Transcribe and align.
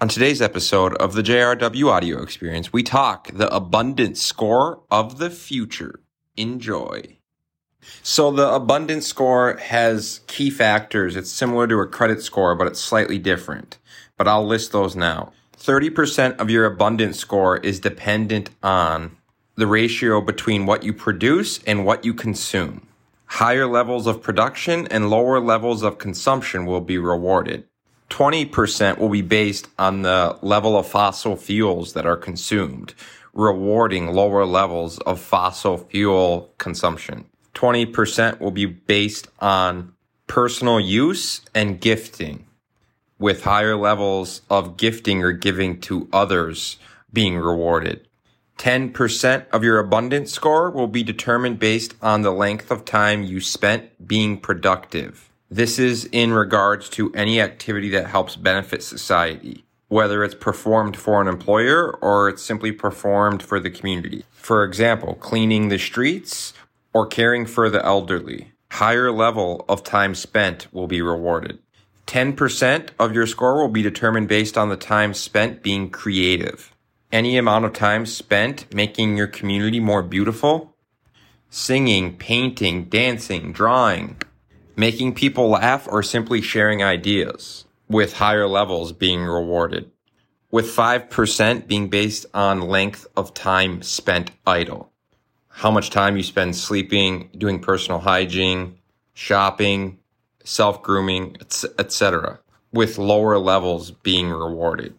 On 0.00 0.06
today's 0.06 0.40
episode 0.40 0.94
of 0.98 1.14
the 1.14 1.24
JRW 1.24 1.90
audio 1.90 2.22
experience, 2.22 2.72
we 2.72 2.84
talk 2.84 3.32
the 3.32 3.52
abundance 3.52 4.22
score 4.22 4.80
of 4.92 5.18
the 5.18 5.28
future. 5.28 5.98
Enjoy. 6.36 7.18
So 8.04 8.30
the 8.30 8.48
abundance 8.48 9.08
score 9.08 9.56
has 9.56 10.20
key 10.28 10.50
factors. 10.50 11.16
It's 11.16 11.32
similar 11.32 11.66
to 11.66 11.80
a 11.80 11.88
credit 11.88 12.22
score, 12.22 12.54
but 12.54 12.68
it's 12.68 12.78
slightly 12.78 13.18
different. 13.18 13.78
But 14.16 14.28
I'll 14.28 14.46
list 14.46 14.70
those 14.70 14.94
now. 14.94 15.32
30% 15.56 16.36
of 16.36 16.48
your 16.48 16.64
abundance 16.64 17.18
score 17.18 17.56
is 17.56 17.80
dependent 17.80 18.50
on 18.62 19.16
the 19.56 19.66
ratio 19.66 20.20
between 20.20 20.64
what 20.64 20.84
you 20.84 20.92
produce 20.92 21.60
and 21.64 21.84
what 21.84 22.04
you 22.04 22.14
consume. 22.14 22.86
Higher 23.24 23.66
levels 23.66 24.06
of 24.06 24.22
production 24.22 24.86
and 24.92 25.10
lower 25.10 25.40
levels 25.40 25.82
of 25.82 25.98
consumption 25.98 26.66
will 26.66 26.82
be 26.82 26.98
rewarded. 26.98 27.64
20% 28.10 28.98
will 28.98 29.08
be 29.08 29.22
based 29.22 29.68
on 29.78 30.02
the 30.02 30.38
level 30.42 30.76
of 30.76 30.86
fossil 30.86 31.36
fuels 31.36 31.92
that 31.92 32.06
are 32.06 32.16
consumed, 32.16 32.94
rewarding 33.32 34.12
lower 34.12 34.44
levels 34.44 34.98
of 35.00 35.20
fossil 35.20 35.78
fuel 35.78 36.52
consumption. 36.58 37.26
20% 37.54 38.40
will 38.40 38.50
be 38.50 38.66
based 38.66 39.28
on 39.40 39.92
personal 40.26 40.78
use 40.78 41.42
and 41.54 41.80
gifting, 41.80 42.46
with 43.18 43.42
higher 43.42 43.76
levels 43.76 44.42
of 44.48 44.76
gifting 44.76 45.22
or 45.22 45.32
giving 45.32 45.80
to 45.80 46.08
others 46.12 46.78
being 47.12 47.36
rewarded. 47.36 48.06
10% 48.58 49.46
of 49.52 49.62
your 49.62 49.78
abundance 49.78 50.32
score 50.32 50.70
will 50.70 50.88
be 50.88 51.02
determined 51.02 51.58
based 51.58 51.94
on 52.02 52.22
the 52.22 52.32
length 52.32 52.70
of 52.70 52.84
time 52.84 53.22
you 53.22 53.40
spent 53.40 54.06
being 54.06 54.38
productive. 54.38 55.27
This 55.50 55.78
is 55.78 56.08
in 56.12 56.32
regards 56.32 56.88
to 56.90 57.12
any 57.14 57.40
activity 57.40 57.88
that 57.90 58.06
helps 58.06 58.36
benefit 58.36 58.82
society, 58.82 59.64
whether 59.88 60.22
it's 60.22 60.34
performed 60.34 60.96
for 60.96 61.20
an 61.20 61.28
employer 61.28 61.96
or 62.02 62.28
it's 62.28 62.42
simply 62.42 62.72
performed 62.72 63.42
for 63.42 63.58
the 63.58 63.70
community. 63.70 64.24
For 64.32 64.64
example, 64.64 65.14
cleaning 65.14 65.68
the 65.68 65.78
streets 65.78 66.52
or 66.92 67.06
caring 67.06 67.46
for 67.46 67.70
the 67.70 67.84
elderly. 67.84 68.52
Higher 68.72 69.10
level 69.10 69.64
of 69.68 69.82
time 69.82 70.14
spent 70.14 70.72
will 70.72 70.86
be 70.86 71.00
rewarded. 71.00 71.58
10% 72.06 72.90
of 72.98 73.14
your 73.14 73.26
score 73.26 73.56
will 73.60 73.68
be 73.68 73.82
determined 73.82 74.28
based 74.28 74.58
on 74.58 74.68
the 74.68 74.76
time 74.76 75.14
spent 75.14 75.62
being 75.62 75.90
creative 75.90 76.74
any 77.10 77.36
amount 77.36 77.64
of 77.64 77.72
time 77.72 78.04
spent 78.06 78.72
making 78.74 79.16
your 79.16 79.26
community 79.26 79.80
more 79.80 80.02
beautiful, 80.02 80.74
singing, 81.48 82.16
painting, 82.16 82.84
dancing, 82.84 83.52
drawing, 83.52 84.16
making 84.78 85.12
people 85.12 85.48
laugh, 85.48 85.88
or 85.90 86.04
simply 86.04 86.40
sharing 86.40 86.84
ideas, 86.84 87.64
with 87.88 88.14
higher 88.14 88.46
levels 88.46 88.92
being 88.92 89.24
rewarded, 89.24 89.90
with 90.52 90.66
5% 90.66 91.66
being 91.66 91.88
based 91.88 92.26
on 92.32 92.60
length 92.60 93.04
of 93.16 93.34
time 93.34 93.82
spent 93.82 94.30
idle. 94.46 94.92
How 95.48 95.72
much 95.72 95.90
time 95.90 96.16
you 96.16 96.22
spend 96.22 96.54
sleeping, 96.54 97.28
doing 97.36 97.58
personal 97.58 97.98
hygiene, 97.98 98.78
shopping, 99.14 99.98
self 100.44 100.80
grooming, 100.80 101.36
etc., 101.40 102.38
with 102.72 102.98
lower 102.98 103.36
levels 103.36 103.90
being 103.90 104.30
rewarded 104.30 104.94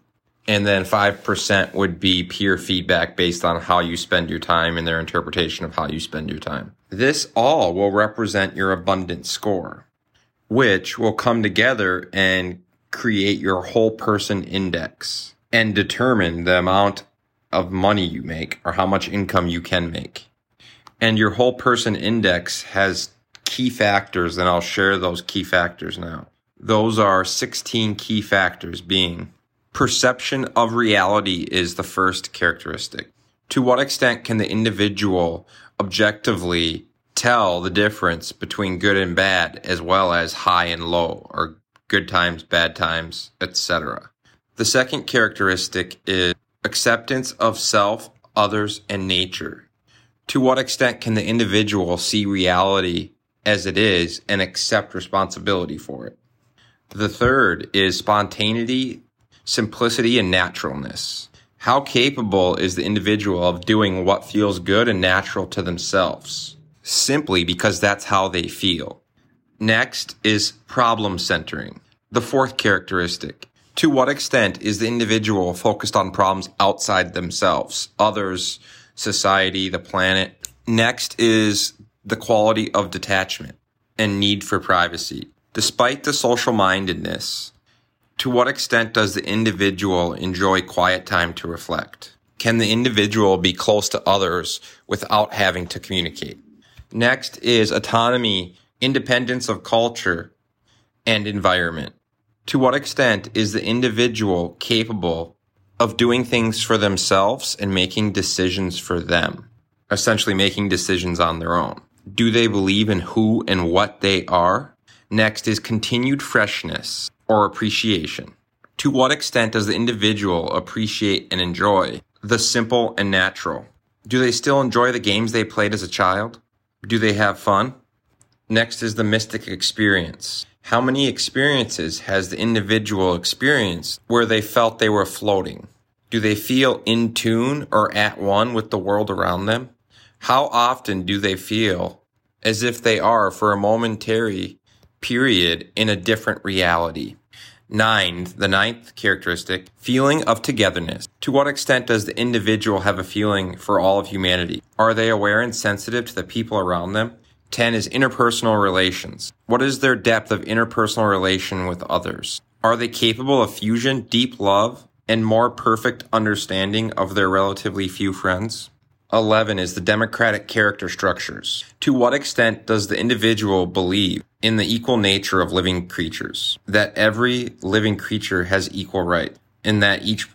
and 0.49 0.65
then 0.65 0.83
5% 0.83 1.75
would 1.75 1.99
be 1.99 2.23
peer 2.23 2.57
feedback 2.57 3.15
based 3.15 3.45
on 3.45 3.61
how 3.61 3.81
you 3.81 3.95
spend 3.95 4.31
your 4.31 4.39
time 4.39 4.79
and 4.79 4.87
their 4.87 4.99
interpretation 4.99 5.63
of 5.63 5.75
how 5.75 5.87
you 5.87 5.99
spend 5.99 6.27
your 6.27 6.39
time. 6.39 6.75
This 6.89 7.31
all 7.35 7.75
will 7.75 7.91
represent 7.91 8.55
your 8.55 8.71
abundance 8.71 9.29
score, 9.29 9.85
which 10.47 10.97
will 10.97 11.13
come 11.13 11.43
together 11.43 12.09
and 12.11 12.63
create 12.89 13.37
your 13.37 13.61
whole 13.61 13.91
person 13.91 14.43
index 14.43 15.35
and 15.53 15.75
determine 15.75 16.45
the 16.45 16.57
amount 16.57 17.03
of 17.51 17.71
money 17.71 18.03
you 18.03 18.23
make 18.23 18.59
or 18.65 18.71
how 18.71 18.87
much 18.87 19.07
income 19.07 19.49
you 19.49 19.61
can 19.61 19.91
make. 19.91 20.29
And 20.99 21.19
your 21.19 21.31
whole 21.31 21.53
person 21.53 21.95
index 21.95 22.63
has 22.63 23.11
key 23.45 23.69
factors, 23.69 24.39
and 24.39 24.49
I'll 24.49 24.61
share 24.61 24.97
those 24.97 25.21
key 25.21 25.43
factors 25.43 25.99
now. 25.99 26.25
Those 26.59 26.97
are 26.97 27.23
16 27.23 27.93
key 27.95 28.23
factors 28.23 28.81
being 28.81 29.31
Perception 29.73 30.45
of 30.55 30.73
reality 30.73 31.47
is 31.51 31.75
the 31.75 31.83
first 31.83 32.33
characteristic. 32.33 33.11
To 33.49 33.61
what 33.61 33.79
extent 33.79 34.23
can 34.23 34.37
the 34.37 34.49
individual 34.49 35.47
objectively 35.79 36.85
tell 37.15 37.61
the 37.61 37.69
difference 37.69 38.31
between 38.31 38.79
good 38.79 38.97
and 38.97 39.15
bad 39.15 39.61
as 39.63 39.81
well 39.81 40.13
as 40.13 40.33
high 40.33 40.65
and 40.65 40.85
low 40.85 41.27
or 41.31 41.57
good 41.87 42.07
times, 42.07 42.43
bad 42.43 42.75
times, 42.75 43.31
etc. 43.41 44.09
The 44.55 44.65
second 44.65 45.03
characteristic 45.03 45.99
is 46.05 46.33
acceptance 46.63 47.31
of 47.33 47.59
self, 47.59 48.09
others, 48.35 48.81
and 48.89 49.07
nature. 49.07 49.69
To 50.27 50.39
what 50.39 50.59
extent 50.59 51.01
can 51.01 51.15
the 51.15 51.25
individual 51.25 51.97
see 51.97 52.25
reality 52.25 53.11
as 53.45 53.65
it 53.65 53.77
is 53.77 54.21
and 54.27 54.41
accept 54.41 54.93
responsibility 54.93 55.77
for 55.77 56.05
it? 56.05 56.19
The 56.89 57.09
third 57.09 57.69
is 57.73 57.97
spontaneity 57.97 59.03
simplicity, 59.49 60.19
and 60.19 60.29
naturalness. 60.29 61.27
How 61.57 61.81
capable 61.81 62.55
is 62.55 62.75
the 62.75 62.85
individual 62.85 63.43
of 63.43 63.65
doing 63.65 64.05
what 64.05 64.23
feels 64.23 64.59
good 64.59 64.87
and 64.87 65.01
natural 65.01 65.47
to 65.47 65.63
themselves? 65.63 66.55
Simply 66.83 67.43
because 67.43 67.79
that's 67.79 68.05
how 68.05 68.27
they 68.27 68.47
feel. 68.47 69.01
Next 69.59 70.15
is 70.23 70.53
problem 70.67 71.17
centering. 71.17 71.81
The 72.11 72.21
fourth 72.21 72.57
characteristic. 72.57 73.47
To 73.77 73.89
what 73.89 74.07
extent 74.07 74.61
is 74.61 74.77
the 74.77 74.87
individual 74.87 75.53
focused 75.53 75.95
on 75.95 76.11
problems 76.11 76.49
outside 76.59 77.13
themselves, 77.13 77.89
others, 77.97 78.59
society, 78.93 79.67
the 79.67 79.79
planet? 79.79 80.47
Next 80.67 81.19
is 81.19 81.73
the 82.05 82.15
quality 82.15 82.71
of 82.73 82.91
detachment 82.91 83.57
and 83.97 84.19
need 84.19 84.43
for 84.43 84.59
privacy. 84.59 85.29
Despite 85.53 86.03
the 86.03 86.13
social 86.13 86.53
mindedness, 86.53 87.51
to 88.19 88.29
what 88.29 88.49
extent 88.49 88.93
does 88.93 89.13
the 89.13 89.25
individual 89.25 90.13
enjoy 90.13 90.61
quiet 90.61 91.05
time 91.05 91.33
to 91.33 91.47
reflect? 91.47 92.17
Can 92.37 92.57
the 92.57 92.71
individual 92.71 93.37
be 93.37 93.53
close 93.53 93.87
to 93.89 94.07
others 94.07 94.59
without 94.87 95.33
having 95.33 95.65
to 95.67 95.79
communicate? 95.79 96.37
Next 96.91 97.37
is 97.37 97.71
autonomy, 97.71 98.57
independence 98.81 99.47
of 99.47 99.63
culture, 99.63 100.33
and 101.05 101.27
environment. 101.27 101.93
To 102.47 102.59
what 102.59 102.75
extent 102.75 103.29
is 103.33 103.53
the 103.53 103.63
individual 103.63 104.57
capable 104.59 105.37
of 105.79 105.95
doing 105.95 106.25
things 106.25 106.61
for 106.61 106.77
themselves 106.77 107.55
and 107.55 107.73
making 107.73 108.11
decisions 108.11 108.77
for 108.77 108.99
them? 108.99 109.49
Essentially 109.91 110.35
making 110.35 110.67
decisions 110.67 111.21
on 111.21 111.39
their 111.39 111.55
own. 111.55 111.81
Do 112.13 112.31
they 112.31 112.47
believe 112.47 112.89
in 112.89 112.99
who 112.99 113.45
and 113.47 113.71
what 113.71 114.01
they 114.01 114.25
are? 114.25 114.75
Next 115.09 115.47
is 115.47 115.59
continued 115.59 116.21
freshness 116.21 117.09
or 117.29 117.45
appreciation. 117.45 118.33
To 118.79 118.89
what 118.89 119.11
extent 119.11 119.53
does 119.53 119.67
the 119.67 119.75
individual 119.75 120.51
appreciate 120.51 121.27
and 121.31 121.39
enjoy 121.39 122.01
the 122.21 122.39
simple 122.39 122.93
and 122.97 123.11
natural? 123.11 123.67
Do 124.07 124.19
they 124.19 124.31
still 124.31 124.59
enjoy 124.59 124.91
the 124.91 124.99
games 124.99 125.31
they 125.31 125.43
played 125.43 125.73
as 125.73 125.83
a 125.83 125.87
child? 125.87 126.39
Do 126.85 126.97
they 126.97 127.13
have 127.13 127.39
fun? 127.39 127.75
Next 128.49 128.81
is 128.81 128.95
the 128.95 129.03
mystic 129.03 129.47
experience. 129.47 130.45
How 130.63 130.81
many 130.81 131.07
experiences 131.07 132.01
has 132.01 132.29
the 132.29 132.39
individual 132.39 133.15
experienced 133.15 134.01
where 134.07 134.25
they 134.25 134.41
felt 134.41 134.79
they 134.79 134.89
were 134.89 135.05
floating? 135.05 135.67
Do 136.09 136.19
they 136.19 136.35
feel 136.35 136.81
in 136.85 137.13
tune 137.13 137.67
or 137.71 137.93
at 137.95 138.17
one 138.17 138.53
with 138.53 138.71
the 138.71 138.79
world 138.79 139.09
around 139.09 139.45
them? 139.45 139.69
How 140.19 140.45
often 140.47 141.03
do 141.03 141.19
they 141.19 141.35
feel 141.35 142.01
as 142.41 142.63
if 142.63 142.81
they 142.81 142.99
are 142.99 143.29
for 143.29 143.51
a 143.51 143.57
momentary 143.57 144.59
period 145.01 145.71
in 145.75 145.89
a 145.89 145.95
different 145.95 146.43
reality? 146.43 147.15
Nine, 147.71 148.23
the 148.35 148.47
ninth 148.47 148.95
characteristic, 148.95 149.67
feeling 149.77 150.23
of 150.23 150.41
togetherness. 150.41 151.07
To 151.21 151.31
what 151.31 151.45
extent 151.45 151.85
does 151.85 152.05
the 152.05 152.19
individual 152.19 152.79
have 152.79 152.97
a 152.97 153.03
feeling 153.03 153.57
for 153.57 153.79
all 153.79 153.99
of 153.99 154.07
humanity? 154.07 154.63
Are 154.79 154.95
they 154.95 155.07
aware 155.07 155.39
and 155.39 155.55
sensitive 155.55 156.07
to 156.07 156.15
the 156.15 156.23
people 156.23 156.57
around 156.57 156.93
them? 156.93 157.15
10 157.51 157.75
is 157.75 157.87
interpersonal 157.89 158.59
relations. 158.59 159.33
What 159.45 159.61
is 159.61 159.81
their 159.81 159.95
depth 159.95 160.31
of 160.31 160.45
interpersonal 160.45 161.07
relation 161.07 161.67
with 161.67 161.83
others? 161.83 162.41
Are 162.63 162.75
they 162.75 162.87
capable 162.87 163.39
of 163.39 163.53
fusion, 163.53 164.01
deep 164.01 164.39
love, 164.39 164.87
and 165.07 165.23
more 165.23 165.51
perfect 165.51 166.05
understanding 166.11 166.91
of 166.93 167.13
their 167.13 167.29
relatively 167.29 167.87
few 167.87 168.13
friends? 168.13 168.71
11 169.13 169.59
is 169.59 169.75
the 169.75 169.81
democratic 169.81 170.47
character 170.47 170.89
structures. 170.89 171.65
To 171.81 171.93
what 171.93 172.15
extent 172.15 172.65
does 172.65 172.87
the 172.87 172.99
individual 172.99 173.67
believe 173.67 174.23
in 174.41 174.55
the 174.55 174.73
equal 174.73 174.97
nature 174.97 175.41
of 175.41 175.51
living 175.51 175.87
creatures? 175.87 176.57
That 176.65 176.97
every 176.97 177.53
living 177.61 177.97
creature 177.97 178.45
has 178.45 178.69
equal 178.71 179.03
right, 179.03 179.35
and 179.63 179.83
that 179.83 180.03
each 180.03 180.27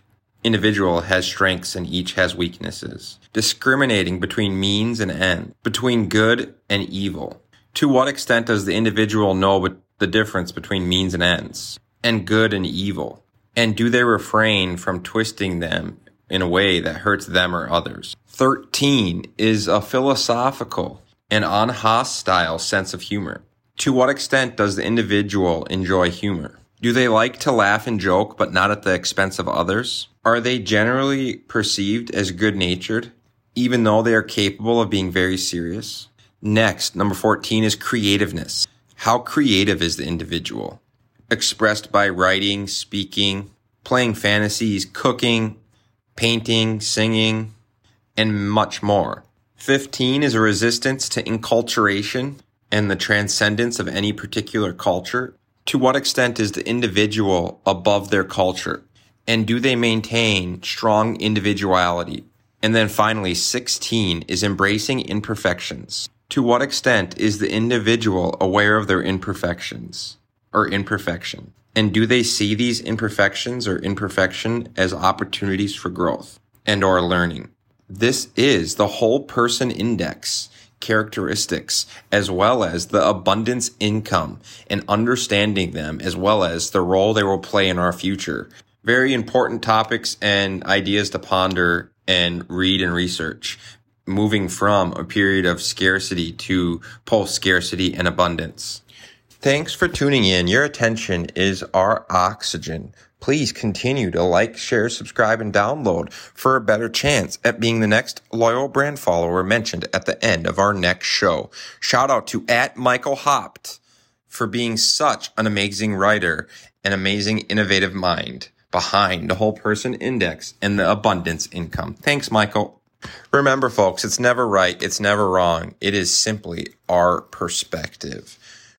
individual 0.43 1.03
has 1.03 1.27
strengths 1.27 1.75
and 1.75 1.87
each 1.87 2.13
has 2.13 2.37
weaknesses. 2.37 3.19
Discriminating 3.33 4.21
between 4.21 4.61
means 4.61 5.01
and 5.01 5.11
end, 5.11 5.55
between 5.63 6.09
good 6.09 6.55
and 6.69 6.83
evil. 6.83 7.41
To 7.75 7.89
what 7.89 8.09
extent 8.09 8.47
does 8.47 8.67
the 8.67 8.75
individual 8.75 9.35
know 9.35 9.67
the 9.99 10.07
difference 10.07 10.53
between 10.53 10.89
means 10.89 11.15
and 11.15 11.23
ends, 11.23 11.81
and 12.03 12.27
good 12.27 12.53
and 12.53 12.67
evil? 12.67 13.25
And 13.57 13.75
do 13.75 13.89
they 13.89 14.05
refrain 14.05 14.77
from 14.77 15.03
twisting 15.03 15.61
them 15.61 15.99
in 16.29 16.43
a 16.43 16.49
way 16.49 16.81
that 16.81 16.99
hurts 16.99 17.27
them 17.27 17.55
or 17.55 17.71
others? 17.71 18.15
13 18.29 19.25
is 19.39 19.67
a 19.67 19.81
philosophical 19.81 21.03
and 21.31 21.45
unhostile 21.45 22.59
sense 22.59 22.93
of 22.93 23.03
humor. 23.03 23.43
To 23.79 23.93
what 23.93 24.09
extent 24.09 24.57
does 24.57 24.77
the 24.77 24.85
individual 24.85 25.65
enjoy 25.65 26.11
humor? 26.11 26.59
Do 26.81 26.93
they 26.93 27.09
like 27.09 27.39
to 27.41 27.53
laugh 27.53 27.87
and 27.87 27.99
joke, 27.99 28.37
but 28.37 28.53
not 28.53 28.71
at 28.71 28.83
the 28.83 28.95
expense 28.95 29.39
of 29.39 29.49
others? 29.49 30.09
Are 30.25 30.41
they 30.41 30.59
generally 30.59 31.37
perceived 31.37 32.15
as 32.15 32.31
good 32.31 32.57
natured, 32.57 33.13
even 33.55 33.85
though 33.85 34.03
they 34.03 34.15
are 34.15 34.23
capable 34.23 34.81
of 34.81 34.91
being 34.91 35.11
very 35.11 35.37
serious? 35.37 36.09
Next, 36.41 36.95
number 36.95 37.15
14 37.15 37.65
is 37.65 37.75
creativeness. 37.75 38.67
How 38.97 39.19
creative 39.19 39.83
is 39.83 39.97
the 39.97 40.07
individual? 40.07 40.81
Expressed 41.31 41.91
by 41.91 42.09
writing, 42.09 42.67
speaking, 42.69 43.51
playing 43.83 44.15
fantasies, 44.15 44.85
cooking, 44.85 45.57
painting, 46.17 46.81
singing, 46.81 47.55
and 48.17 48.51
much 48.51 48.83
more. 48.83 49.25
15 49.57 50.23
is 50.23 50.35
a 50.35 50.41
resistance 50.41 51.09
to 51.09 51.23
enculturation 51.23 52.37
and 52.75 52.91
the 52.91 52.97
transcendence 52.97 53.79
of 53.79 53.87
any 53.87 54.13
particular 54.13 54.73
culture. 54.73 55.33
To 55.67 55.79
what 55.79 55.95
extent 55.95 56.41
is 56.41 56.51
the 56.53 56.69
individual 56.69 57.61
above 57.65 58.11
their 58.11 58.25
culture? 58.25 58.83
And 59.29 59.47
do 59.47 59.61
they 59.61 59.77
maintain 59.77 60.61
strong 60.61 61.15
individuality? 61.21 62.25
And 62.65 62.75
then 62.75 62.89
finally, 62.89 63.33
16 63.33 64.23
is 64.27 64.43
embracing 64.43 65.03
imperfections. 65.03 66.09
To 66.31 66.43
what 66.43 66.63
extent 66.63 67.17
is 67.17 67.39
the 67.39 67.49
individual 67.49 68.37
aware 68.41 68.77
of 68.77 68.89
their 68.89 69.05
imperfections 69.05 70.17
or 70.53 70.67
imperfection? 70.67 71.53
And 71.77 71.95
do 71.95 72.07
they 72.07 72.25
see 72.25 72.57
these 72.57 72.81
imperfections 72.81 73.69
or 73.69 73.79
imperfection 73.79 74.73
as 74.77 74.93
opportunities 74.93 75.77
for 75.77 75.91
growth 75.91 76.41
and 76.67 76.83
or 76.83 77.01
learning? 77.01 77.51
This 77.89 78.31
is 78.35 78.75
the 78.75 78.99
whole 78.99 79.21
person 79.21 79.71
index 79.71 80.49
characteristics 80.85 81.87
as 82.13 82.31
well 82.31 82.63
as 82.63 82.89
the 82.89 83.05
abundance 83.05 83.71
income 83.81 84.39
and 84.69 84.85
understanding 84.87 85.73
them 85.73 86.01
as 86.01 86.15
well 86.15 86.45
as 86.45 86.71
the 86.71 86.83
role 86.83 87.15
they 87.15 87.25
will 87.25 87.39
play 87.39 87.69
in 87.69 87.79
our 87.79 87.93
future. 87.93 88.49
Very 88.85 89.15
important 89.15 89.63
topics 89.63 90.17
and 90.21 90.63
ideas 90.65 91.11
to 91.11 91.19
ponder 91.19 91.91
and 92.07 92.45
read 92.49 92.83
and 92.83 92.93
research 92.93 93.59
moving 94.07 94.49
from 94.49 94.93
a 94.93 95.05
period 95.05 95.47
of 95.47 95.63
scarcity 95.63 96.33
to 96.33 96.81
post 97.05 97.35
scarcity 97.35 97.95
and 97.95 98.07
abundance. 98.07 98.83
Thanks 99.29 99.75
for 99.75 99.89
tuning 99.89 100.25
in. 100.25 100.49
Your 100.49 100.65
attention 100.65 101.27
is 101.35 101.63
our 101.75 102.07
oxygen. 102.11 102.95
Please 103.25 103.53
continue 103.53 104.11
to 104.11 104.23
like, 104.23 104.55
share, 104.55 104.91
subscribe, 104.91 105.41
and 105.41 105.51
download 105.51 106.13
for 106.13 106.57
a 106.57 106.61
better 106.61 106.91
chance 106.91 107.39
at 107.43 107.59
being 107.59 107.81
the 107.81 107.87
next 107.87 108.21
loyal 108.31 108.69
brand 108.69 108.99
follower 108.99 109.43
mentioned 109.43 109.87
at 109.95 110.05
the 110.05 110.23
end 110.23 110.47
of 110.47 110.59
our 110.59 110.75
next 110.75 111.07
show. 111.07 111.51
Shout 111.81 112.11
out 112.11 112.27
to 112.27 112.45
at 112.51 112.77
Michael 112.77 113.17
Hopt 113.17 113.81
for 114.27 114.47
being 114.47 114.77
such 114.77 115.31
an 115.39 115.47
amazing 115.47 115.95
writer 115.95 116.49
and 116.85 116.93
amazing 116.93 117.39
innovative 117.49 117.95
mind 117.95 118.51
behind 118.71 119.31
the 119.31 119.37
whole 119.37 119.55
person 119.55 119.95
index 119.95 120.53
and 120.61 120.79
the 120.79 120.91
abundance 120.91 121.49
income. 121.51 121.95
Thanks, 121.95 122.31
Michael. 122.31 122.83
Remember, 123.33 123.71
folks, 123.71 124.05
it's 124.05 124.21
never 124.21 124.47
right. 124.47 124.83
It's 124.83 125.01
never 125.01 125.31
wrong. 125.31 125.77
It 125.81 125.95
is 125.95 126.15
simply 126.15 126.67
our 126.91 127.23
perspective. 127.23 128.39